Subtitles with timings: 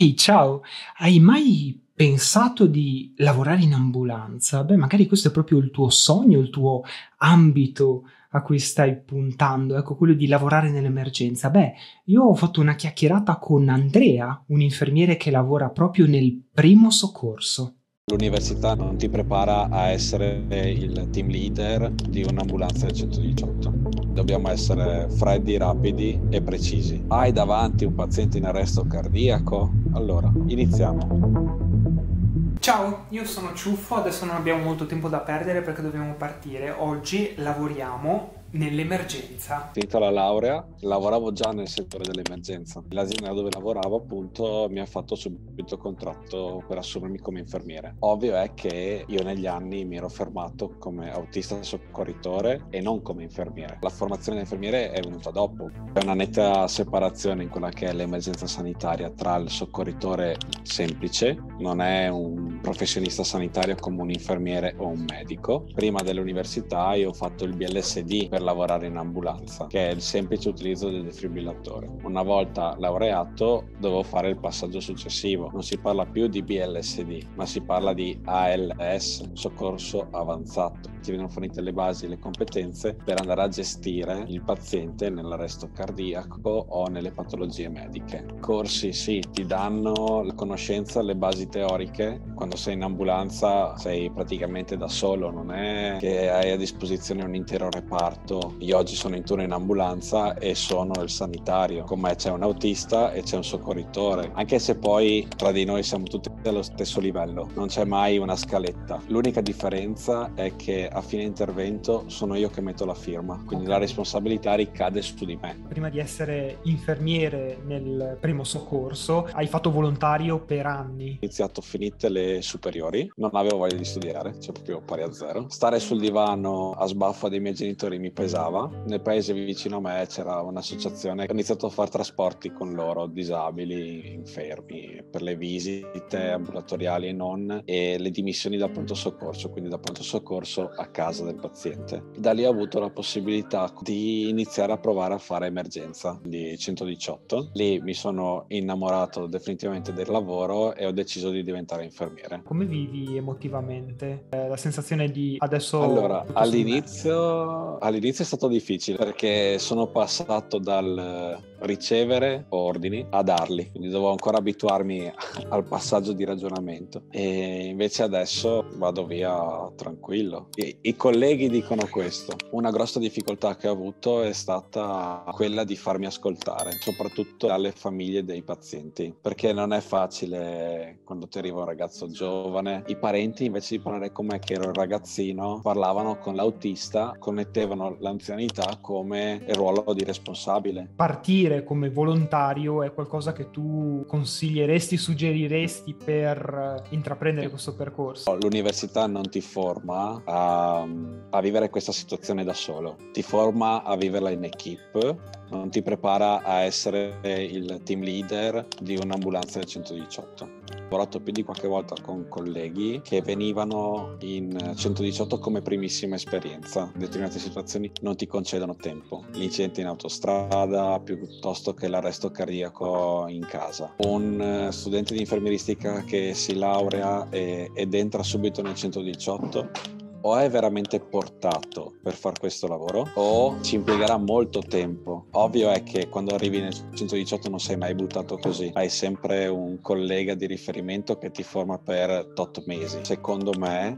[0.00, 0.62] Ehi, ciao,
[0.98, 4.62] hai mai pensato di lavorare in ambulanza?
[4.62, 6.82] Beh, magari questo è proprio il tuo sogno, il tuo
[7.16, 11.50] ambito a cui stai puntando, ecco, quello di lavorare nell'emergenza.
[11.50, 11.72] Beh,
[12.04, 17.77] io ho fatto una chiacchierata con Andrea, un infermiere che lavora proprio nel primo soccorso.
[18.08, 23.70] L'università non ti prepara a essere il team leader di un'ambulanza del 118.
[24.06, 27.04] Dobbiamo essere freddi, rapidi e precisi.
[27.08, 29.70] Hai davanti un paziente in arresto cardiaco?
[29.92, 32.56] Allora, iniziamo.
[32.60, 36.70] Ciao, io sono Ciuffo, adesso non abbiamo molto tempo da perdere perché dobbiamo partire.
[36.70, 39.70] Oggi lavoriamo nell'emergenza.
[39.72, 42.82] Finita la laurea, lavoravo già nel settore dell'emergenza.
[42.90, 47.96] L'azienda dove lavoravo appunto mi ha fatto subito contratto per assumermi come infermiere.
[48.00, 53.22] Ovvio è che io negli anni mi ero fermato come autista soccorritore e non come
[53.22, 53.78] infermiere.
[53.80, 55.70] La formazione da infermiere è venuta dopo.
[55.92, 61.80] C'è una netta separazione in quella che è l'emergenza sanitaria tra il soccorritore semplice, non
[61.80, 65.64] è un professionista sanitario come un infermiere o un medico.
[65.74, 70.48] Prima dell'università io ho fatto il BLSD per lavorare in ambulanza, che è il semplice
[70.48, 71.90] utilizzo del defibrillatore.
[72.04, 75.50] Una volta laureato dovevo fare il passaggio successivo.
[75.52, 80.88] Non si parla più di BLSD, ma si parla di ALS, soccorso avanzato.
[81.02, 85.70] Ti vengono fornite le basi e le competenze per andare a gestire il paziente nell'arresto
[85.72, 88.24] cardiaco o nelle patologie mediche.
[88.40, 92.20] Corsi sì, ti danno la conoscenza, le basi teoriche.
[92.34, 97.34] Quando sei in ambulanza sei praticamente da solo, non è che hai a disposizione un
[97.34, 102.00] intero reparto fatto io oggi sono in turno in ambulanza e sono il sanitario, con
[102.00, 106.04] me c'è un autista e c'è un soccorritore, anche se poi tra di noi siamo
[106.04, 109.00] tutti allo stesso livello, non c'è mai una scaletta.
[109.06, 113.78] L'unica differenza è che a fine intervento sono io che metto la firma, quindi okay.
[113.78, 115.64] la responsabilità ricade su di me.
[115.68, 121.12] Prima di essere infermiere nel primo soccorso, hai fatto volontario per anni.
[121.12, 125.46] Ho iniziato finite le superiori, non avevo voglia di studiare, cioè proprio pari a zero.
[125.48, 128.68] Stare sul divano a sbaffa dei miei genitori mi pesava.
[128.86, 133.06] Nel paese vicino a me c'era un'associazione che ha iniziato a fare trasporti con loro,
[133.06, 139.70] disabili, infermi, per le visite ambulatoriali e non, e le dimissioni da pronto soccorso, quindi
[139.70, 142.06] da pronto soccorso a casa del paziente.
[142.18, 147.50] Da lì ho avuto la possibilità di iniziare a provare a fare emergenza di 118.
[147.52, 152.42] Lì mi sono innamorato definitivamente del lavoro e ho deciso di diventare infermiere.
[152.44, 154.26] Come vivi emotivamente?
[154.30, 155.80] Eh, la sensazione di adesso...
[155.80, 163.70] Allora, all'inizio, all'inizio All'inizio è stato difficile perché sono passato dal ricevere ordini a darli,
[163.70, 165.12] quindi dovevo ancora abituarmi
[165.48, 170.48] al passaggio di ragionamento e invece adesso vado via tranquillo.
[170.54, 172.36] I, I, colleghi dicono questo.
[172.50, 178.24] Una grossa difficoltà che ho avuto è stata quella di farmi ascoltare, soprattutto dalle famiglie
[178.24, 182.84] dei pazienti, perché non è facile quando ti arriva un ragazzo giovane.
[182.86, 187.96] I parenti invece di parlare con me che ero un ragazzino, parlavano con l'autista, connettevano
[188.00, 190.88] l'anzianità come il ruolo di responsabile.
[190.94, 198.36] Partire come volontario è qualcosa che tu consiglieresti, suggeriresti per intraprendere questo percorso?
[198.36, 200.86] L'università non ti forma a,
[201.30, 206.42] a vivere questa situazione da solo, ti forma a viverla in equipe non ti prepara
[206.42, 210.44] a essere il team leader di un'ambulanza del 118.
[210.44, 216.90] Ho lavorato più di qualche volta con colleghi che venivano in 118 come primissima esperienza.
[216.94, 219.24] In determinate situazioni non ti concedono tempo.
[219.32, 223.94] L'incidente in autostrada piuttosto che l'arresto cardiaco in casa.
[223.98, 231.00] Un studente di infermieristica che si laurea ed entra subito nel 118 o è veramente
[231.00, 235.26] portato per fare questo lavoro o ci impiegherà molto tempo.
[235.32, 239.80] Ovvio è che quando arrivi nel 118 non sei mai buttato così, hai sempre un
[239.80, 242.98] collega di riferimento che ti forma per tot mesi.
[243.02, 243.96] Secondo me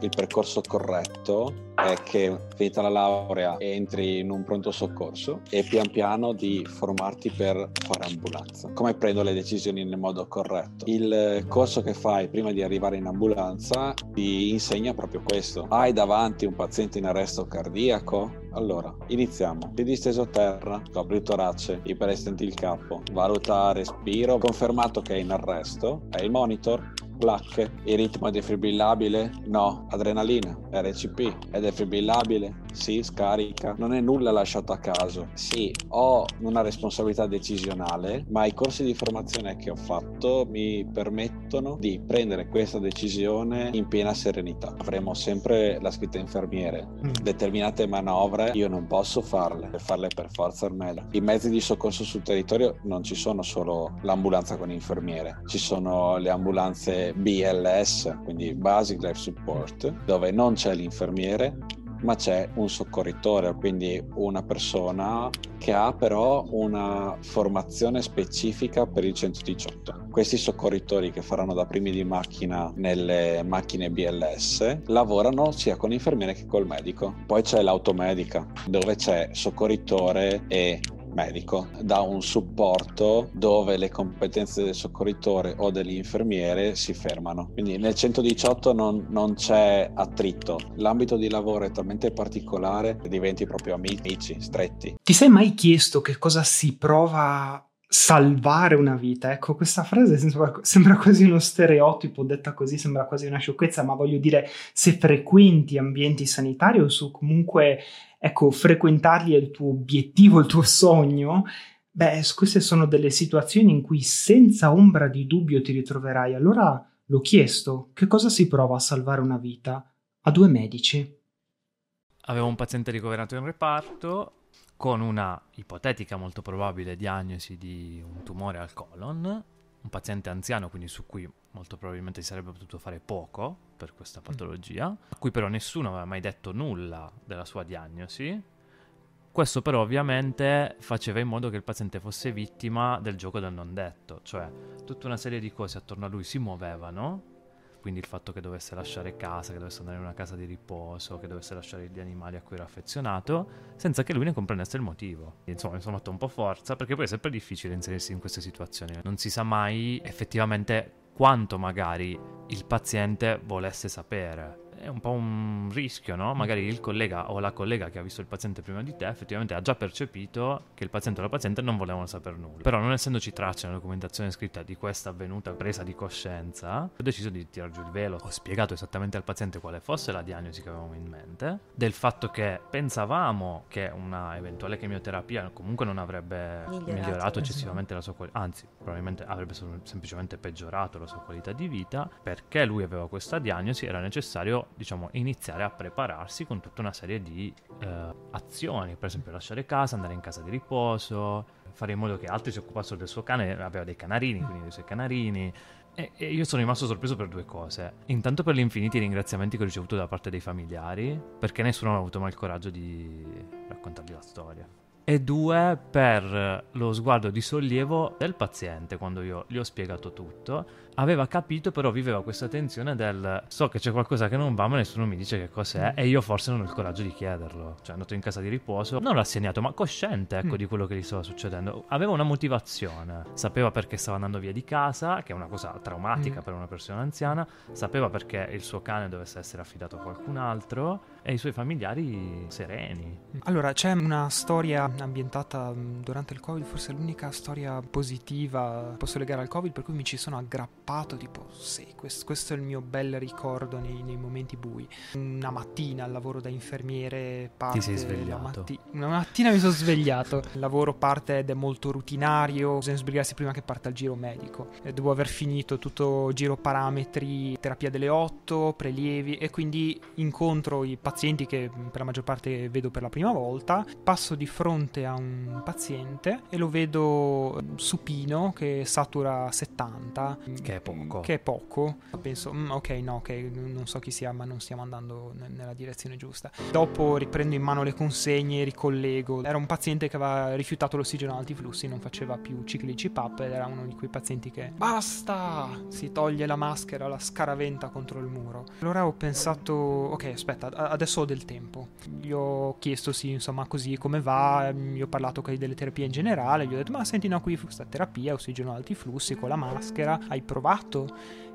[0.00, 5.90] il percorso corretto è che finita la laurea entri in un pronto soccorso e pian
[5.90, 8.70] piano di formarti per fare ambulanza.
[8.72, 10.84] Come prendo le decisioni nel modo corretto?
[10.86, 15.66] Il corso che fai prima di arrivare in ambulanza ti insegna proprio questo.
[15.68, 18.40] Hai davanti un paziente in arresto cardiaco?
[18.52, 19.72] Allora, iniziamo.
[19.74, 25.18] Piedi steso a terra, copri il torace, iperestenti il capo, valuta respiro, confermato che è
[25.18, 29.30] in arresto, hai il monitor, placche, il ritmo defibrillabile?
[29.44, 32.62] No, adrenalina, RCP, è defibrillabile?
[32.72, 35.28] sì, scarica, non è nulla lasciato a caso.
[35.34, 41.76] Sì, ho una responsabilità decisionale, ma i corsi di formazione che ho fatto mi permettono
[41.78, 44.74] di prendere questa decisione in piena serenità.
[44.78, 46.88] Avremo sempre la scritta infermiere.
[47.06, 47.10] Mm.
[47.22, 51.06] Determinate manovre io non posso farle, per farle per forza al meglio.
[51.12, 56.16] I mezzi di soccorso sul territorio non ci sono solo l'ambulanza con infermiere, ci sono
[56.16, 61.51] le ambulanze BLS, quindi Basic Life Support, dove non c'è l'infermiere,
[62.02, 69.14] ma c'è un soccorritore, quindi una persona che ha però una formazione specifica per il
[69.14, 70.08] 118.
[70.10, 76.34] Questi soccorritori che faranno da primi di macchina nelle macchine BLS lavorano sia con l'infermiere
[76.34, 77.14] che col medico.
[77.26, 80.80] Poi c'è l'automedica dove c'è soccorritore e
[81.12, 87.50] medico dà un supporto dove le competenze del soccorritore o dell'infermiere si fermano.
[87.52, 93.46] Quindi nel 118 non, non c'è attrito, l'ambito di lavoro è talmente particolare che diventi
[93.46, 94.96] proprio amici stretti.
[95.02, 99.32] Ti sei mai chiesto che cosa si prova salvare una vita.
[99.32, 104.18] Ecco, questa frase sembra, quasi uno stereotipo, detta così sembra quasi una sciocchezza, ma voglio
[104.18, 107.80] dire, se frequenti ambienti sanitari o su comunque
[108.18, 111.44] ecco, frequentarli è il tuo obiettivo, il tuo sogno,
[111.90, 116.34] beh, queste sono delle situazioni in cui senza ombra di dubbio ti ritroverai.
[116.34, 119.86] Allora l'ho chiesto, che cosa si prova a salvare una vita?
[120.22, 121.20] A due medici.
[122.22, 124.32] Avevo un paziente ricoverato in reparto
[124.82, 129.44] con una ipotetica molto probabile diagnosi di un tumore al colon
[129.80, 134.18] un paziente anziano, quindi su cui molto probabilmente si sarebbe potuto fare poco per questa
[134.18, 134.24] mm.
[134.24, 138.42] patologia, a cui però nessuno aveva mai detto nulla della sua diagnosi.
[139.30, 143.74] Questo però ovviamente faceva in modo che il paziente fosse vittima del gioco del non
[143.74, 144.50] detto, cioè
[144.84, 147.31] tutta una serie di cose attorno a lui si muovevano
[147.82, 151.18] quindi il fatto che dovesse lasciare casa, che dovesse andare in una casa di riposo,
[151.18, 154.82] che dovesse lasciare gli animali a cui era affezionato, senza che lui ne comprendesse il
[154.82, 155.40] motivo.
[155.44, 158.40] Insomma, mi sono fatto un po' forza, perché poi è sempre difficile inserirsi in queste
[158.40, 158.98] situazioni.
[159.02, 165.70] Non si sa mai effettivamente quanto magari il paziente volesse sapere è un po' un
[165.72, 166.34] rischio, no?
[166.34, 169.54] Magari il collega o la collega che ha visto il paziente prima di te effettivamente
[169.54, 172.62] ha già percepito che il paziente o la paziente non volevano sapere nulla.
[172.62, 177.30] Però non essendoci traccia nella documentazione scritta di questa avvenuta presa di coscienza, ho deciso
[177.30, 178.18] di tirar giù il velo.
[178.20, 182.30] Ho spiegato esattamente al paziente quale fosse la diagnosi che avevamo in mente, del fatto
[182.30, 188.40] che pensavamo che una eventuale chemioterapia comunque non avrebbe migliorato, migliorato eccessivamente la sua qualità,
[188.40, 193.86] anzi probabilmente avrebbe semplicemente peggiorato la sua qualità di vita, perché lui aveva questa diagnosi
[193.86, 199.32] era necessario diciamo, iniziare a prepararsi con tutta una serie di eh, azioni, per esempio
[199.32, 203.08] lasciare casa, andare in casa di riposo, fare in modo che altri si occupassero del
[203.08, 205.52] suo cane, aveva dei canarini, quindi dei suoi canarini.
[205.94, 207.92] E, e io sono rimasto sorpreso per due cose.
[208.06, 211.98] Intanto per gli infiniti ringraziamenti che ho ricevuto da parte dei familiari, perché nessuno ha
[211.98, 213.24] avuto mai il coraggio di
[213.68, 214.81] raccontargli la storia
[215.12, 220.64] e due per lo sguardo di sollievo del paziente quando io gli ho spiegato tutto
[220.94, 224.76] aveva capito, però viveva questa tensione del so che c'è qualcosa che non va, ma
[224.76, 225.98] nessuno mi dice che cos'è mm.
[225.98, 227.76] e io forse non ho il coraggio di chiederlo.
[227.80, 230.56] Cioè, è andato in casa di riposo, non rassegnato, ma cosciente, ecco, mm.
[230.56, 231.84] di quello che gli stava succedendo.
[231.88, 236.40] Aveva una motivazione, sapeva perché stava andando via di casa, che è una cosa traumatica
[236.40, 236.44] mm.
[236.44, 241.11] per una persona anziana, sapeva perché il suo cane dovesse essere affidato a qualcun altro
[241.22, 243.18] e i suoi familiari sereni.
[243.44, 249.40] Allora, c'è una storia ambientata mm, durante il Covid, forse l'unica storia positiva posso legare
[249.40, 252.80] al Covid, per cui mi ci sono aggrappato tipo sì, questo, questo è il mio
[252.80, 254.86] bel ricordo nei, nei, momenti bui.
[255.14, 257.78] Una mattina al lavoro da infermiere parte...
[257.78, 258.42] Ti sei svegliato?
[258.42, 263.34] Matti- una mattina mi sono svegliato, il lavoro parte ed è molto rutinario, bisogna sbrigarsi
[263.34, 264.70] prima che parta il giro medico.
[264.82, 271.11] Devo aver finito tutto giro parametri, terapia delle 8, prelievi e quindi incontro i pazienti
[271.46, 275.60] che per la maggior parte vedo per la prima volta, passo di fronte a un
[275.64, 280.38] paziente e lo vedo supino che satura 70.
[280.62, 281.20] Che è poco.
[281.20, 281.96] Che è poco.
[282.20, 286.50] Penso, ok, no, ok, non so chi sia, ma non stiamo andando nella direzione giusta.
[286.70, 289.42] Dopo riprendo in mano le consegne, ricollego.
[289.44, 293.40] Era un paziente che aveva rifiutato l'ossigeno ad alti flussi, non faceva più cicli CPAP
[293.40, 295.68] ed era uno di quei pazienti che basta!
[295.88, 298.64] Si toglie la maschera, la scaraventa contro il muro.
[298.80, 301.88] Allora ho pensato, ok, aspetta, adesso ho del tempo.
[302.20, 306.66] Gli ho chiesto sì, insomma, così come va, gli ho parlato delle terapie in generale,
[306.66, 310.18] gli ho detto, ma senti, no, qui questa terapia, ossigeno alti flussi con la maschera,
[310.28, 311.08] hai provato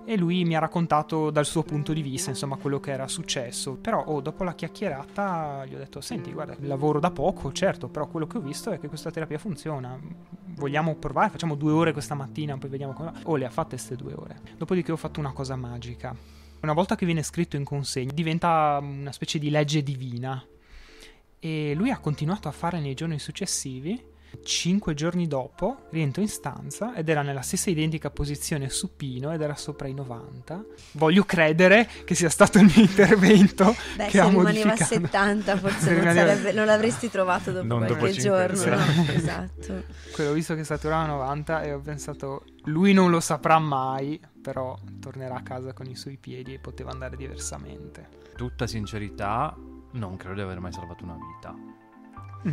[0.10, 3.76] e lui mi ha raccontato dal suo punto di vista, insomma, quello che era successo.
[3.76, 8.08] Però, oh, dopo la chiacchierata, gli ho detto: Senti, guarda, lavoro da poco, certo, però
[8.08, 10.00] quello che ho visto è che questa terapia funziona.
[10.56, 11.30] Vogliamo provare?
[11.32, 13.20] Facciamo due ore questa mattina, poi vediamo come va.
[13.24, 14.40] Oh, le ha fatte queste due ore.
[14.58, 16.16] Dopodiché ho fatto una cosa magica.
[16.60, 20.44] Una volta che viene scritto in consegna, diventa una specie di legge divina.
[21.40, 26.96] E lui ha continuato a fare nei giorni successivi Cinque giorni dopo rientro in stanza
[26.96, 30.64] ed era nella stessa identica posizione supino ed era sopra i 90.
[30.94, 34.84] Voglio credere che sia stato il mio intervento Beh, che se ha rimaneva a modificato.
[34.86, 38.76] 70 forse Se non, rimaneva- sarebbe- non l'avresti trovato dopo Non dopo qualche cinque giorno.
[38.76, 39.12] no?
[39.12, 39.84] Esatto.
[40.14, 45.36] Quello visto che saturava 90 e ho pensato lui non lo saprà mai, però tornerà
[45.36, 48.08] a casa con i suoi piedi e poteva andare diversamente.
[48.36, 49.54] Tutta sincerità,
[49.92, 51.54] non credo di aver mai salvato una vita.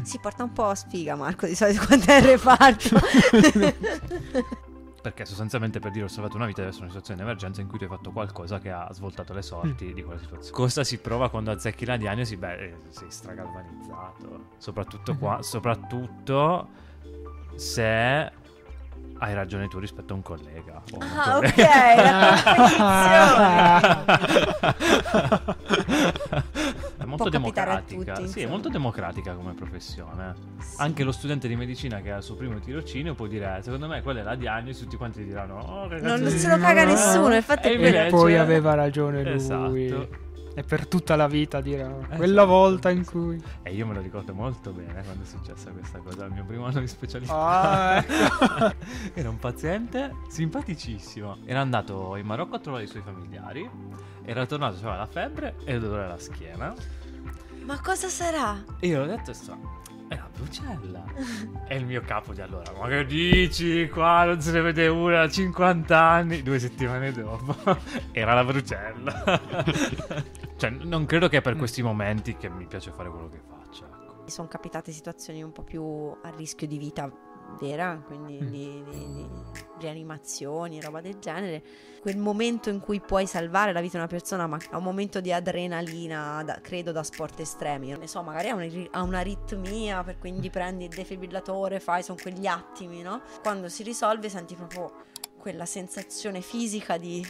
[0.02, 2.98] Si porta un po' a sfiga Marco di solito quando è in reparto.
[5.04, 7.68] Perché sostanzialmente per dire ho salvato una vita deve essere una situazione di emergenza in
[7.68, 10.56] cui tu hai fatto qualcosa che ha svoltato le sorti di quella situazione.
[10.56, 12.38] Cosa si prova quando azzecchi la diagnosi?
[12.38, 14.46] Beh, eh, sei stragalvanizzato.
[14.56, 16.68] Soprattutto qua, soprattutto
[17.54, 18.32] se
[19.18, 20.82] hai ragione tu rispetto a un collega.
[20.98, 22.42] Ah, ok, collega.
[26.50, 26.74] È
[27.16, 28.12] molto democratica.
[28.14, 30.34] tutti, sì, è molto democratica come professione.
[30.76, 34.02] Anche lo studente di medicina che ha il suo primo tirocinio può dire: Secondo me
[34.02, 34.82] quella è la diagnosi.
[34.84, 36.90] Tutti quanti ti diranno: Oh, Non cazzo se di- lo caga No.
[36.92, 39.32] nessuno, infatti E invece- poi aveva ragione lui.
[39.32, 40.22] Esatto.
[40.56, 42.14] E per tutta la vita dirà Esatto.
[42.14, 43.42] quella volta in cui...
[43.64, 46.64] E io me lo ricordo molto bene quando è successa questa cosa al mio primo
[46.66, 47.34] anno di specialità.
[47.34, 48.72] Ah, ecco.
[49.14, 51.38] Era un paziente simpaticissimo.
[51.44, 53.68] Era andato in Marocco a trovare i suoi familiari.
[54.24, 56.72] Era tornato, aveva la febbre e il dolore alla schiena.
[57.64, 58.62] Ma cosa sarà?
[58.78, 59.56] E io l'ho detto e sto.
[60.06, 61.04] È la brucella.
[61.66, 62.70] e il mio capo di allora.
[62.78, 63.88] Ma che dici?
[63.88, 66.42] Qua non se ne vede una da 50 anni.
[66.42, 67.56] Due settimane dopo.
[68.12, 69.40] Era la brucella.
[70.56, 73.86] cioè, non credo che è per questi momenti che mi piace fare quello che faccio.
[73.86, 74.22] Ecco.
[74.24, 77.10] Mi sono capitate situazioni un po' più a rischio di vita
[77.60, 78.46] vera, quindi Mm.
[78.50, 79.28] di, di- di
[79.78, 81.62] rianimazioni, roba del genere.
[82.00, 85.20] Quel momento in cui puoi salvare la vita di una persona, ma è un momento
[85.20, 87.90] di adrenalina, da- credo da sport estremi.
[87.90, 92.18] Non ne so, magari ha, un'ari- ha un'aritmia, per quindi prendi il defibrillatore, fai, sono
[92.20, 93.22] quegli attimi, no?
[93.42, 94.92] Quando si risolve senti proprio
[95.38, 97.24] quella sensazione fisica di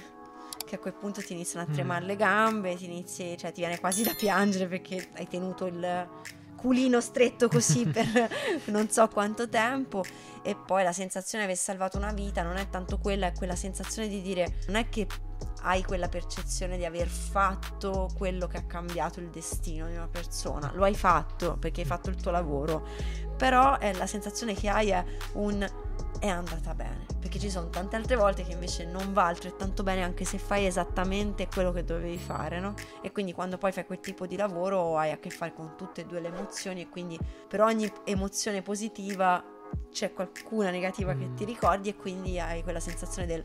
[0.64, 2.06] che a quel punto ti iniziano a tremare Mm.
[2.09, 6.09] le gambe, ti inizi, cioè ti viene quasi da piangere perché hai tenuto il
[6.64, 8.06] culino stretto così per
[8.66, 10.02] non so quanto tempo
[10.42, 13.54] e poi la sensazione di aver salvato una vita non è tanto quella, è quella
[13.54, 15.06] sensazione di dire non è che
[15.64, 20.73] hai quella percezione di aver fatto quello che ha cambiato il destino di una persona,
[20.75, 22.87] lo hai fatto perché hai fatto il tuo lavoro,
[23.37, 25.04] però è la sensazione che hai è
[25.35, 25.66] un
[26.25, 30.02] è andata bene, perché ci sono tante altre volte che invece non va altrettanto bene
[30.02, 32.73] anche se fai esattamente quello che dovevi fare, no?
[33.02, 36.00] E quindi quando poi fai quel tipo di lavoro hai a che fare con tutte
[36.00, 39.45] e due le emozioni e quindi per ogni emozione positiva
[39.93, 43.45] c'è qualcuna negativa che ti ricordi e quindi hai quella sensazione del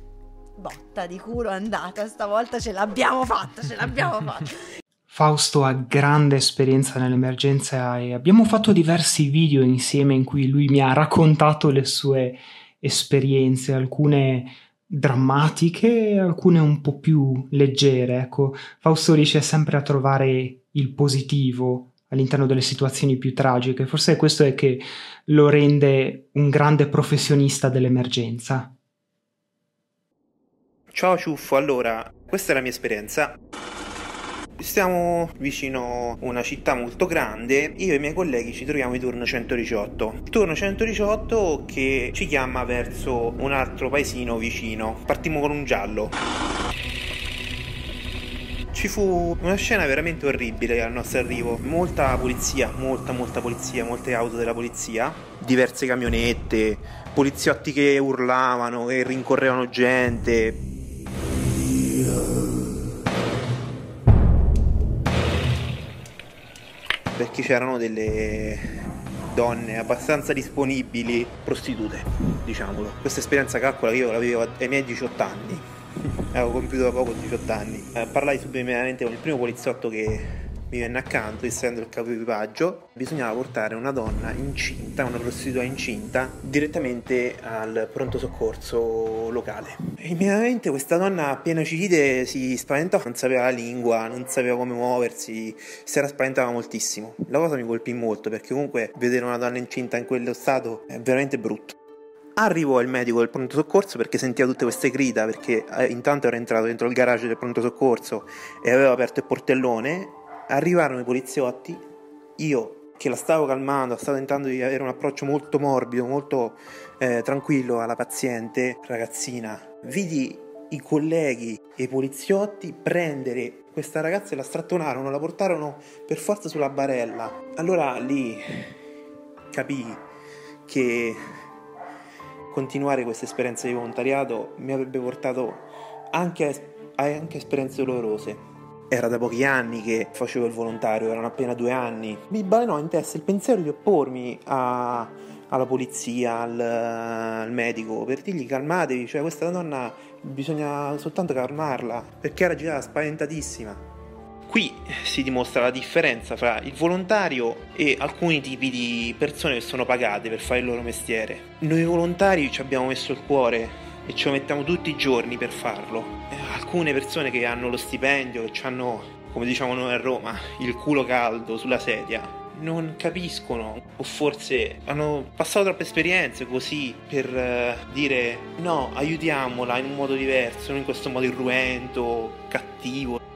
[0.56, 4.52] botta di culo è andata, stavolta ce l'abbiamo fatta, ce l'abbiamo fatta.
[5.04, 10.80] Fausto ha grande esperienza nell'emergenza e abbiamo fatto diversi video insieme in cui lui mi
[10.80, 12.38] ha raccontato le sue
[12.80, 14.52] esperienze, alcune
[14.86, 18.18] drammatiche, alcune un po' più leggere.
[18.18, 23.86] Ecco, Fausto riesce sempre a trovare il positivo all'interno delle situazioni più tragiche.
[23.86, 24.82] Forse questo è che
[25.26, 28.74] lo rende un grande professionista dell'emergenza.
[30.92, 33.38] Ciao Ciuffo, allora, questa è la mia esperienza.
[34.62, 39.00] Stiamo vicino a una città molto grande, io e i miei colleghi ci troviamo in
[39.00, 40.24] turno 118.
[40.30, 45.00] Turno 118 che ci chiama verso un altro paesino vicino.
[45.06, 46.10] Partimmo con un giallo.
[48.72, 51.58] Ci fu una scena veramente orribile al nostro arrivo.
[51.62, 56.78] Molta polizia, molta molta polizia, molte auto della polizia, diverse camionette,
[57.14, 60.54] poliziotti che urlavano, che rincorrevano gente,
[67.20, 68.58] perché c'erano delle
[69.34, 72.02] donne abbastanza disponibili, prostitute,
[72.46, 72.94] diciamolo.
[73.02, 75.60] Questa esperienza calcola che io l'avevo ai miei 18 anni,
[76.32, 77.84] avevo compiuto da poco 18 anni.
[77.92, 82.12] Eh, parlai subito immediatamente con il primo poliziotto che mi venne accanto, essendo il capo
[82.12, 89.78] equipaggio, bisognava portare una donna incinta, una prostituta incinta, direttamente al pronto soccorso locale.
[89.96, 94.58] E immediatamente questa donna appena ci vide si spaventò, non sapeva la lingua, non sapeva
[94.58, 97.16] come muoversi, si era spaventata moltissimo.
[97.28, 101.00] La cosa mi colpì molto perché comunque vedere una donna incinta in quello stato è
[101.00, 101.78] veramente brutto.
[102.36, 106.38] Arrivò il medico del pronto soccorso perché sentiva tutte queste grida perché eh, intanto era
[106.38, 108.26] entrato dentro il garage del pronto soccorso
[108.64, 110.19] e aveva aperto il portellone
[110.50, 111.78] arrivarono i poliziotti,
[112.38, 116.56] io che la stavo calmando, stavo tentando di avere un approccio molto morbido, molto
[116.98, 120.38] eh, tranquillo alla paziente ragazzina, vidi
[120.72, 126.50] i colleghi e i poliziotti prendere questa ragazza e la strattonarono, la portarono per forza
[126.50, 127.32] sulla barella.
[127.56, 128.38] Allora lì
[129.50, 129.98] capii
[130.66, 131.16] che
[132.54, 135.56] continuare questa esperienza di volontariato mi avrebbe portato
[136.12, 138.49] anche a, anche esperienze dolorose.
[138.92, 142.18] Era da pochi anni che facevo il volontario, erano appena due anni.
[142.30, 145.08] Mi balenò in testa il pensiero di oppormi a,
[145.48, 152.46] alla polizia, al, al, medico, per dirgli calmatevi, cioè questa donna bisogna soltanto calmarla, perché
[152.46, 153.98] era già spaventatissima.
[154.48, 159.86] Qui si dimostra la differenza fra il volontario e alcuni tipi di persone che sono
[159.86, 161.58] pagate per fare il loro mestiere.
[161.60, 163.70] Noi volontari ci abbiamo messo il cuore
[164.10, 166.04] e ci mettiamo tutti i giorni per farlo.
[166.32, 170.74] Eh, alcune persone che hanno lo stipendio, che hanno, come diciamo noi a Roma, il
[170.74, 172.28] culo caldo sulla sedia,
[172.62, 179.86] non capiscono o forse hanno passato troppe esperienze così per uh, dire no, aiutiamola in
[179.86, 183.29] un modo diverso, non in questo modo irruento, cattivo.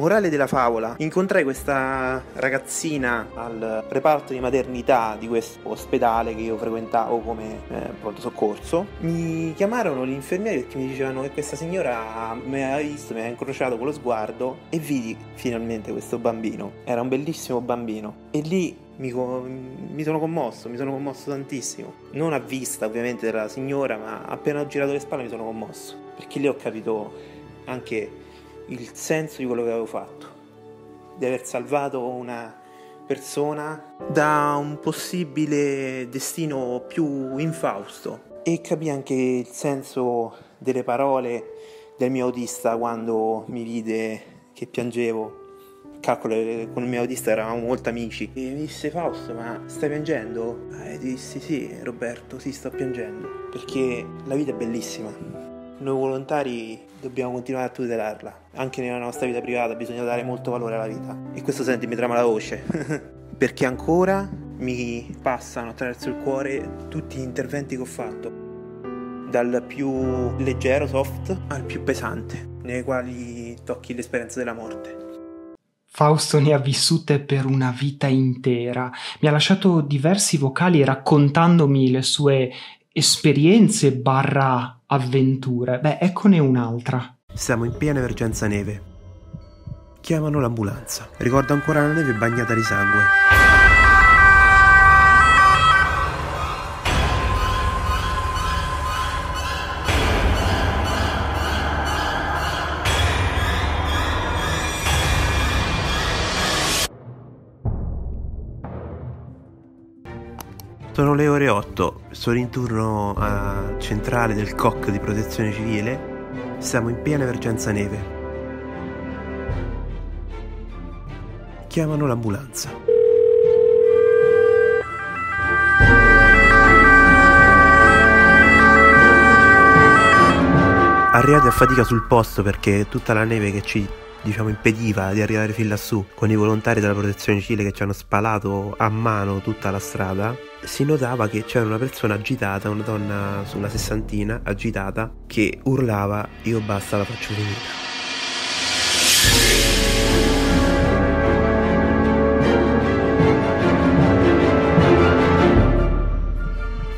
[0.00, 6.56] Morale della favola, incontrai questa ragazzina al reparto di maternità di questo ospedale che io
[6.56, 8.86] frequentavo come eh, pronto soccorso.
[9.00, 13.34] Mi chiamarono gli infermieri perché mi dicevano che questa signora mi aveva visto, mi aveva
[13.34, 16.72] incrociato con lo sguardo e vidi finalmente questo bambino.
[16.84, 18.28] Era un bellissimo bambino.
[18.30, 21.92] E lì mi, mi, sono commosso, mi sono commosso tantissimo.
[22.12, 25.94] Non a vista ovviamente della signora, ma appena ho girato le spalle mi sono commosso.
[26.16, 27.12] Perché lì ho capito
[27.66, 28.28] anche
[28.70, 30.26] il senso di quello che avevo fatto,
[31.16, 32.58] di aver salvato una
[33.06, 41.44] persona da un possibile destino più infausto e capì anche il senso delle parole
[41.98, 44.22] del mio autista quando mi vide
[44.52, 45.38] che piangevo.
[45.98, 46.34] Calcolo
[46.72, 48.30] con il mio autista eravamo molto amici.
[48.32, 50.68] E mi disse Fausto, ma stai piangendo?
[50.84, 53.48] E dissi sì, Roberto, sì, sto piangendo.
[53.50, 55.49] Perché la vita è bellissima.
[55.80, 58.40] Noi volontari dobbiamo continuare a tutelarla.
[58.56, 61.16] Anche nella nostra vita privata bisogna dare molto valore alla vita.
[61.32, 62.62] E questo senti mi trama la voce.
[63.38, 68.30] Perché ancora mi passano attraverso il cuore tutti gli interventi che ho fatto.
[69.30, 74.96] Dal più leggero, soft, al più pesante, nei quali tocchi l'esperienza della morte.
[75.86, 78.90] Fausto ne ha vissute per una vita intera.
[79.20, 82.50] Mi ha lasciato diversi vocali raccontandomi le sue
[82.92, 85.78] esperienze barra avventure.
[85.80, 87.16] Beh, eccone un'altra.
[87.32, 88.82] Siamo in piena emergenza neve.
[90.00, 91.08] Chiamano l'ambulanza.
[91.18, 93.49] Ricordo ancora la neve bagnata di sangue.
[111.00, 116.90] Sono le ore 8, sono in turno a centrale del COC di protezione civile, siamo
[116.90, 118.18] in piena emergenza neve.
[121.68, 122.68] Chiamano l'ambulanza.
[131.12, 133.88] Arrivati a fatica sul posto perché tutta la neve che ci
[134.22, 137.92] diciamo, impediva di arrivare fin lassù con i volontari della protezione civile che ci hanno
[137.92, 143.42] spalato a mano tutta la strada, si notava che c'era una persona agitata, una donna
[143.44, 147.88] sulla sessantina agitata, che urlava io basta la faccio finita.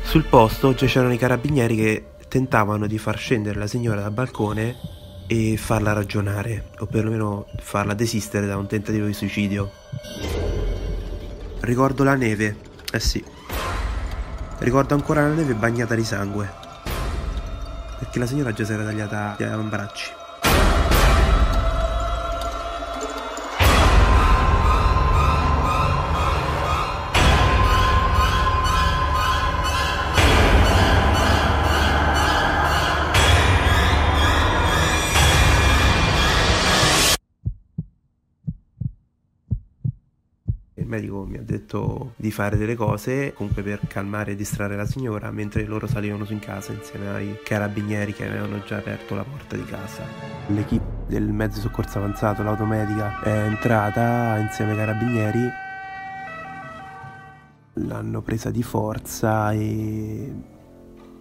[0.03, 4.75] Sul posto c'erano i carabinieri che tentavano di far scendere la signora dal balcone
[5.27, 9.71] e farla ragionare, o perlomeno farla desistere da un tentativo di suicidio.
[11.61, 12.57] Ricordo la neve,
[12.91, 13.23] eh sì.
[14.59, 16.51] Ricordo ancora la neve bagnata di sangue.
[17.99, 20.22] Perché la signora già si era tagliata gli avambracci.
[40.93, 45.31] Medico mi ha detto di fare delle cose comunque per calmare e distrarre la signora
[45.31, 49.55] mentre loro salivano su in casa insieme ai carabinieri che avevano già aperto la porta
[49.55, 50.03] di casa.
[50.47, 55.49] L'equipe del mezzo soccorso avanzato, l'automedica, è entrata insieme ai carabinieri.
[57.73, 60.33] L'hanno presa di forza e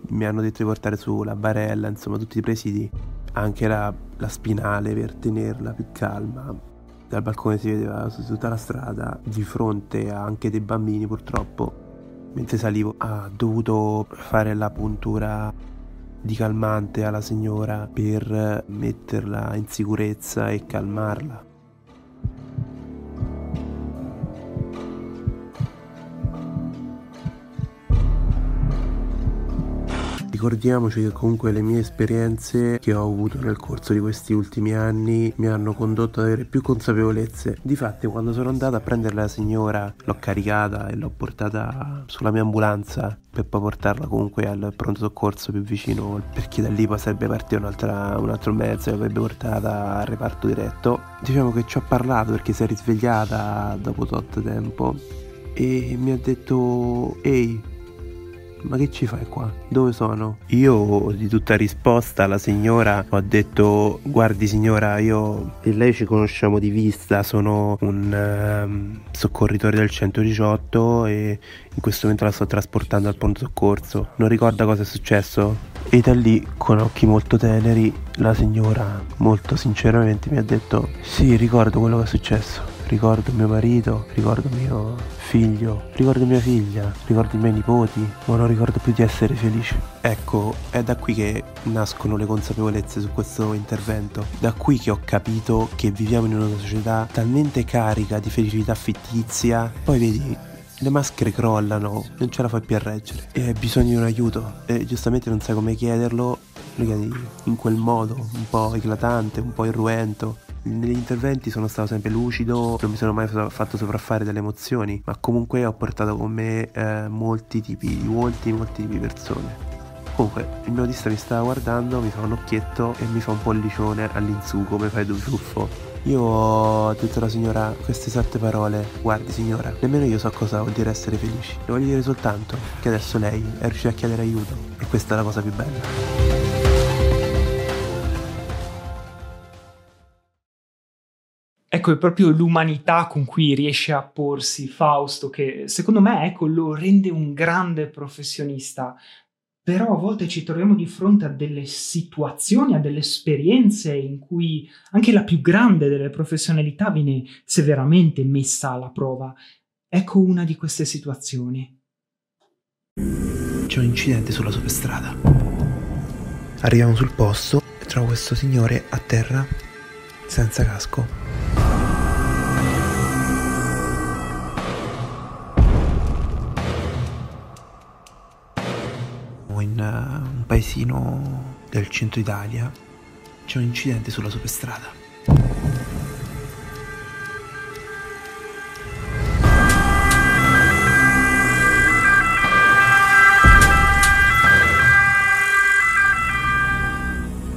[0.08, 2.90] mi hanno detto di portare su la barella, insomma tutti i presidi,
[3.32, 6.70] anche la, la spinale per tenerla più calma
[7.12, 12.31] dal balcone si vedeva su tutta la strada, di fronte anche dei bambini purtroppo.
[12.33, 15.53] Mentre salivo ha dovuto fare la puntura
[16.22, 21.51] di calmante alla signora per metterla in sicurezza e calmarla.
[30.42, 35.33] Ricordiamoci che comunque le mie esperienze che ho avuto nel corso di questi ultimi anni
[35.37, 37.59] mi hanno condotto ad avere più consapevolezze.
[37.62, 42.42] Difatti quando sono andato a prendere la signora l'ho caricata e l'ho portata sulla mia
[42.42, 47.28] ambulanza per poi portarla comunque al pronto soccorso più vicino perché da lì poi sarebbe
[47.28, 51.00] partito un altro mezzo e l'avrebbe portata al reparto diretto.
[51.20, 54.96] Diciamo che ci ho parlato perché si è risvegliata dopo tot tempo
[55.55, 57.70] e mi ha detto ehi
[58.62, 59.51] ma che ci fai qua?
[59.68, 60.38] Dove sono?
[60.48, 66.59] Io di tutta risposta alla signora ho detto guardi signora io e lei ci conosciamo
[66.59, 71.38] di vista, sono un um, soccorritore del 118 e
[71.75, 74.09] in questo momento la sto trasportando al pronto soccorso.
[74.16, 75.70] Non ricorda cosa è successo?
[75.88, 81.37] E da lì, con occhi molto teneri, la signora molto sinceramente mi ha detto sì
[81.37, 87.37] ricordo quello che è successo ricordo mio marito, ricordo mio figlio, ricordo mia figlia, ricordo
[87.37, 89.81] i miei nipoti, ma non ricordo più di essere felice.
[90.02, 95.00] Ecco, è da qui che nascono le consapevolezze su questo intervento, da qui che ho
[95.02, 100.37] capito che viviamo in una società talmente carica di felicità fittizia, poi vedi
[100.76, 103.28] le maschere crollano, non ce la fai più a reggere.
[103.33, 104.52] E hai bisogno di un aiuto.
[104.66, 106.38] E giustamente non sai come chiederlo,
[106.76, 112.78] in quel modo, un po' eclatante, un po' irruento negli interventi sono stato sempre lucido,
[112.80, 117.08] non mi sono mai fatto sopraffare dalle emozioni, ma comunque ho portato con me eh,
[117.08, 119.70] molti tipi di volti, molti tipi di persone.
[120.14, 123.42] Comunque, il mio autista mi stava guardando, mi fa un occhietto e mi fa un
[123.42, 125.90] pollicione all'insù come fai tu ciuffo.
[126.04, 130.72] Io ho detto alla signora queste esatte parole, guardi signora, nemmeno io so cosa vuol
[130.72, 131.56] dire essere felici.
[131.64, 135.16] Le voglio dire soltanto che adesso lei è riuscita a chiedere aiuto e questa è
[135.16, 136.62] la cosa più bella.
[141.74, 146.74] Ecco, è proprio l'umanità con cui riesce a porsi Fausto che secondo me ecco, lo
[146.74, 148.94] rende un grande professionista.
[149.62, 154.68] Però a volte ci troviamo di fronte a delle situazioni, a delle esperienze in cui
[154.90, 159.32] anche la più grande delle professionalità viene severamente messa alla prova.
[159.88, 161.80] Ecco una di queste situazioni.
[163.66, 165.16] C'è un incidente sulla superstrada.
[166.61, 169.46] Arriviamo sul posto e trovo questo signore a terra
[170.26, 171.62] senza casco.
[180.72, 182.72] Paesino del centro Italia
[183.44, 185.00] c'è un incidente sulla superstrada.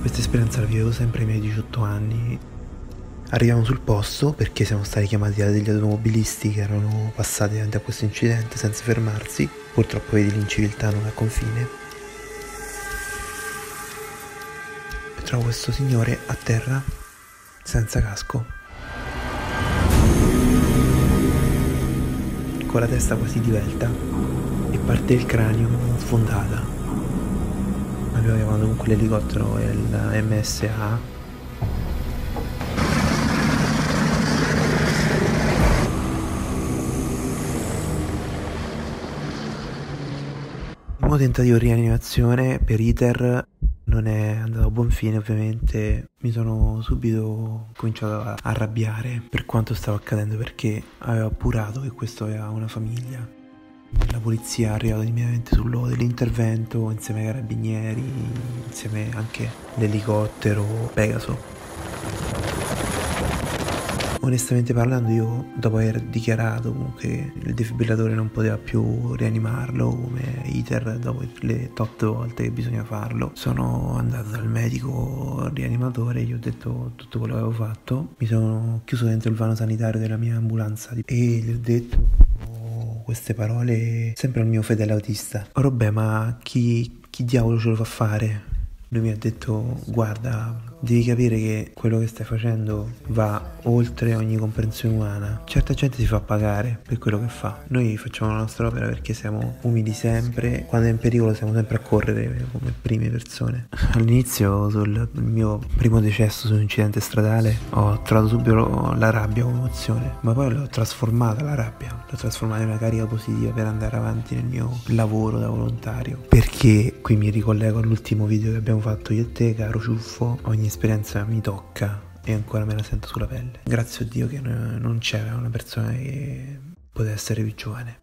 [0.01, 2.39] Questa esperienza la vivevo sempre ai miei 18 anni.
[3.29, 7.79] Arriviamo sul posto perché siamo stati chiamati da degli automobilisti che erano passati davanti a
[7.79, 9.49] questo incidente senza fermarsi.
[9.73, 11.84] Purtroppo vedi l'inciviltà non ha confine
[15.25, 16.81] trovo questo signore a terra
[17.63, 18.45] senza casco.
[22.67, 23.89] Con la testa quasi divelta
[24.69, 26.63] e parte del cranio sfondata.
[28.13, 31.13] Abbiamo chiamato comunque l'elicottero e il MSA
[41.17, 43.47] tentativo di rianimazione per ITER
[43.95, 49.73] non è andato a buon fine ovviamente mi sono subito cominciato a arrabbiare per quanto
[49.73, 53.25] stava accadendo perché avevo appurato che questo aveva una famiglia.
[54.11, 58.03] La polizia è arrivata immediatamente sul luogo dell'intervento insieme ai carabinieri
[58.67, 61.54] insieme anche all'elicottero Pegaso
[64.25, 70.97] Onestamente parlando io dopo aver dichiarato che il defibrillatore non poteva più rianimarlo come ITER
[70.97, 76.93] dopo le tot volte che bisogna farlo, sono andato dal medico rianimatore gli ho detto
[76.95, 80.95] tutto quello che avevo fatto, mi sono chiuso dentro il vano sanitario della mia ambulanza
[81.05, 82.07] e gli ho detto
[83.03, 85.45] queste parole sempre al mio fedele autista.
[85.53, 88.41] Vabbè ma chi, chi diavolo ce lo fa fare?
[88.87, 94.37] Lui mi ha detto guarda devi capire che quello che stai facendo va oltre ogni
[94.37, 95.41] comprensione umana.
[95.45, 97.63] Certa gente si fa pagare per quello che fa.
[97.69, 101.77] Noi facciamo la nostra opera perché siamo umili sempre, quando è in pericolo siamo sempre
[101.77, 103.67] a correre come prime persone.
[103.93, 109.57] All'inizio sul mio primo decesso su un incidente stradale ho trovato subito la rabbia come
[109.57, 113.97] emozione, ma poi l'ho trasformata la rabbia, l'ho trasformata in una carica positiva per andare
[113.97, 116.19] avanti nel mio lavoro da volontario.
[116.27, 120.69] Perché qui mi ricollego all'ultimo video che abbiamo fatto io e te, caro Ciuffo, ogni
[120.75, 123.61] esperienza mi tocca e ancora me la sento sulla pelle.
[123.63, 126.59] Grazie a Dio che non c'era una persona che
[126.91, 128.01] poteva essere più giovane.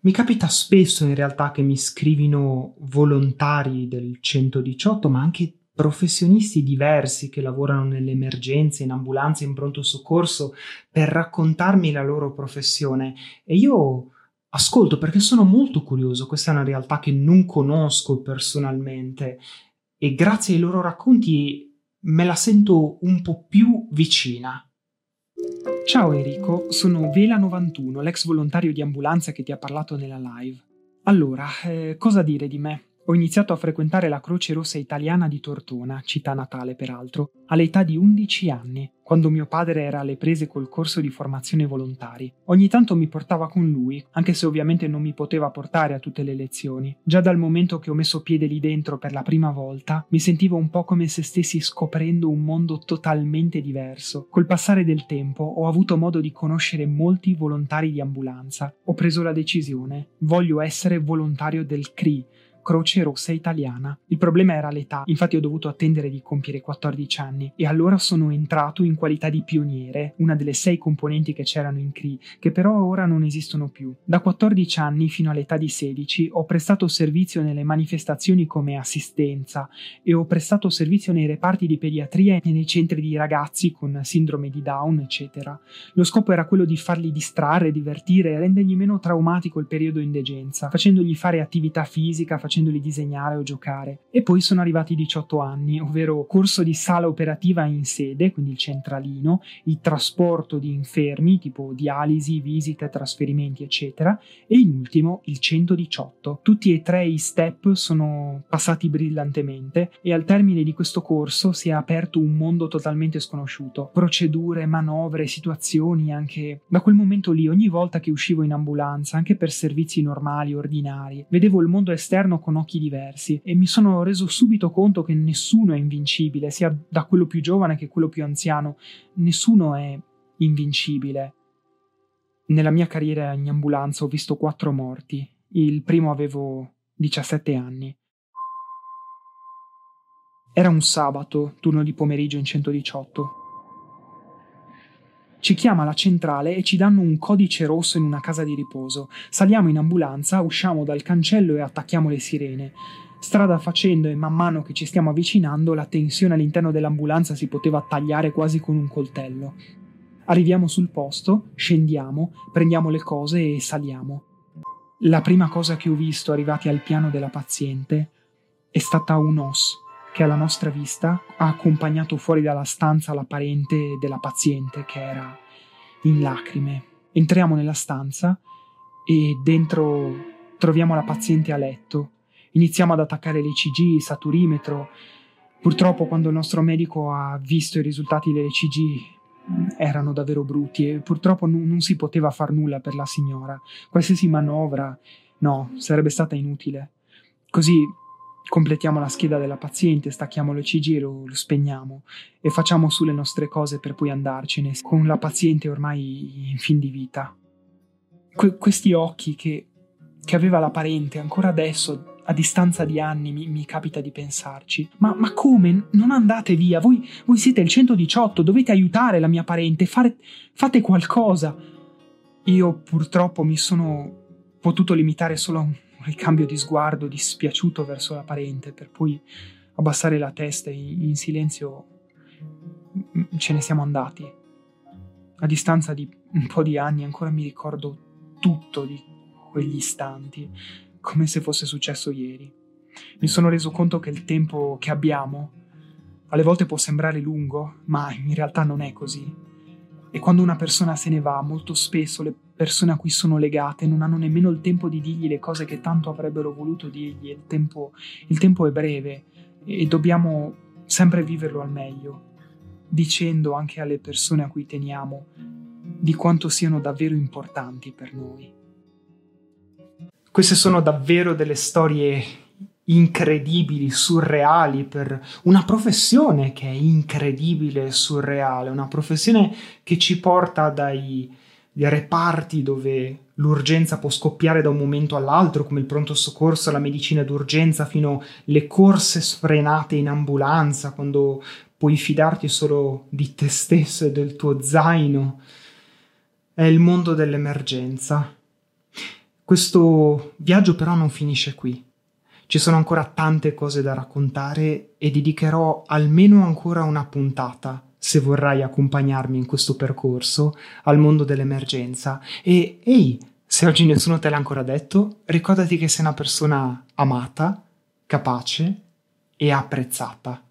[0.00, 7.30] Mi capita spesso in realtà che mi scrivino volontari del 118, ma anche professionisti diversi
[7.30, 10.54] che lavorano nelle emergenze, in ambulanza, in pronto soccorso,
[10.90, 13.14] per raccontarmi la loro professione.
[13.44, 14.10] E io
[14.50, 19.38] ascolto perché sono molto curioso, questa è una realtà che non conosco personalmente
[19.96, 21.67] e grazie ai loro racconti
[22.08, 24.62] me la sento un po' più vicina.
[25.84, 30.58] Ciao Enrico, sono Vela91, l'ex volontario di ambulanza che ti ha parlato nella live.
[31.04, 32.87] Allora, eh, cosa dire di me?
[33.10, 37.96] Ho iniziato a frequentare la Croce Rossa Italiana di Tortona, città natale peraltro, all'età di
[37.96, 42.30] 11 anni, quando mio padre era alle prese col corso di formazione volontari.
[42.48, 46.22] Ogni tanto mi portava con lui, anche se ovviamente non mi poteva portare a tutte
[46.22, 46.94] le lezioni.
[47.02, 50.58] Già dal momento che ho messo piede lì dentro per la prima volta, mi sentivo
[50.58, 54.26] un po' come se stessi scoprendo un mondo totalmente diverso.
[54.28, 58.70] Col passare del tempo ho avuto modo di conoscere molti volontari di ambulanza.
[58.84, 62.26] Ho preso la decisione, voglio essere volontario del CRI,
[62.68, 63.98] Croce Rossa Italiana.
[64.08, 68.30] Il problema era l'età, infatti ho dovuto attendere di compiere 14 anni e allora sono
[68.30, 72.84] entrato in qualità di pioniere, una delle sei componenti che c'erano in CRI, che però
[72.84, 73.94] ora non esistono più.
[74.04, 79.66] Da 14 anni fino all'età di 16 ho prestato servizio nelle manifestazioni come assistenza
[80.02, 84.50] e ho prestato servizio nei reparti di pediatria e nei centri di ragazzi con sindrome
[84.50, 85.58] di Down, eccetera.
[85.94, 90.10] Lo scopo era quello di farli distrarre, divertire e rendergli meno traumatico il periodo in
[90.10, 94.00] degenza, facendogli fare attività fisica, facendo facendoli disegnare o giocare.
[94.10, 98.52] E poi sono arrivati i 18 anni, ovvero corso di sala operativa in sede, quindi
[98.52, 105.38] il centralino, il trasporto di infermi, tipo dialisi, visite, trasferimenti, eccetera, e in ultimo il
[105.38, 106.40] 118.
[106.42, 111.68] Tutti e tre i step sono passati brillantemente e al termine di questo corso si
[111.68, 113.90] è aperto un mondo totalmente sconosciuto.
[113.92, 119.36] Procedure, manovre, situazioni, anche da quel momento lì, ogni volta che uscivo in ambulanza, anche
[119.36, 124.26] per servizi normali, ordinari, vedevo il mondo esterno con occhi diversi e mi sono reso
[124.26, 128.78] subito conto che nessuno è invincibile, sia da quello più giovane che quello più anziano,
[129.16, 130.00] nessuno è
[130.38, 131.34] invincibile.
[132.46, 137.94] Nella mia carriera in ambulanza ho visto quattro morti, il primo avevo 17 anni.
[140.54, 143.37] Era un sabato, turno di pomeriggio in 118.
[145.40, 149.08] Ci chiama la centrale e ci danno un codice rosso in una casa di riposo.
[149.30, 152.72] Saliamo in ambulanza, usciamo dal cancello e attacchiamo le sirene.
[153.20, 157.84] Strada facendo e man mano che ci stiamo avvicinando, la tensione all'interno dell'ambulanza si poteva
[157.88, 159.54] tagliare quasi con un coltello.
[160.24, 164.22] Arriviamo sul posto, scendiamo, prendiamo le cose e saliamo.
[165.02, 168.10] La prima cosa che ho visto arrivati al piano della paziente
[168.70, 169.86] è stata un os
[170.18, 175.38] che alla nostra vista ha accompagnato fuori dalla stanza la parente della paziente che era
[176.02, 176.86] in lacrime.
[177.12, 178.36] Entriamo nella stanza
[179.06, 180.12] e dentro
[180.58, 182.10] troviamo la paziente a letto.
[182.50, 184.88] Iniziamo ad attaccare l'ECG, saturimetro.
[185.60, 191.46] Purtroppo quando il nostro medico ha visto i risultati dell'ECG erano davvero brutti e purtroppo
[191.46, 193.56] n- non si poteva far nulla per la signora.
[193.88, 194.98] Qualsiasi manovra,
[195.38, 196.90] no, sarebbe stata inutile.
[197.50, 197.84] Così
[198.48, 202.02] completiamo la scheda della paziente, stacchiamo l'ECG e lo, lo spegniamo
[202.40, 206.78] e facciamo su le nostre cose per poi andarcene con la paziente ormai in fin
[206.78, 207.36] di vita.
[208.34, 209.66] Que- questi occhi che,
[210.24, 214.88] che, aveva la parente ancora adesso, a distanza di anni, mi, mi capita di pensarci.
[214.98, 215.88] Ma, ma, come?
[215.92, 220.16] Non andate via, voi, voi, siete il 118, dovete aiutare la mia parente, fare,
[220.52, 221.56] fate qualcosa.
[222.44, 224.26] Io purtroppo mi sono
[224.60, 225.62] potuto limitare solo a
[225.98, 229.20] un ricambio di sguardo dispiaciuto verso la parente, per poi
[229.74, 231.86] abbassare la testa e in silenzio
[233.36, 234.30] ce ne siamo andati.
[235.40, 239.00] A distanza di un po' di anni ancora mi ricordo tutto di
[239.50, 240.48] quegli istanti,
[241.00, 242.52] come se fosse successo ieri.
[243.20, 245.52] Mi sono reso conto che il tempo che abbiamo
[246.28, 249.34] alle volte può sembrare lungo, ma in realtà non è così.
[250.10, 253.86] E quando una persona se ne va, molto spesso le persone a cui sono legate
[253.86, 257.28] non hanno nemmeno il tempo di dirgli le cose che tanto avrebbero voluto dirgli.
[257.28, 257.92] Il tempo,
[258.26, 259.26] il tempo è breve
[259.64, 262.32] e dobbiamo sempre viverlo al meglio,
[262.88, 265.26] dicendo anche alle persone a cui teniamo
[265.80, 268.52] di quanto siano davvero importanti per noi.
[270.32, 272.22] Queste sono davvero delle storie
[272.86, 280.70] incredibili, surreali per una professione che è incredibile e surreale, una professione che ci porta
[280.70, 281.46] dai
[281.86, 287.22] reparti dove l'urgenza può scoppiare da un momento all'altro, come il pronto soccorso, la medicina
[287.22, 291.42] d'urgenza, fino alle corse sfrenate in ambulanza, quando
[291.76, 295.40] puoi fidarti solo di te stesso e del tuo zaino.
[296.52, 298.34] È il mondo dell'emergenza.
[299.44, 301.84] Questo viaggio però non finisce qui.
[302.46, 308.62] Ci sono ancora tante cose da raccontare e dedicherò almeno ancora una puntata, se vorrai
[308.62, 312.20] accompagnarmi in questo percorso, al mondo dell'emergenza.
[312.42, 317.62] E ehi, se oggi nessuno te l'ha ancora detto, ricordati che sei una persona amata,
[318.06, 318.80] capace
[319.36, 320.42] e apprezzata.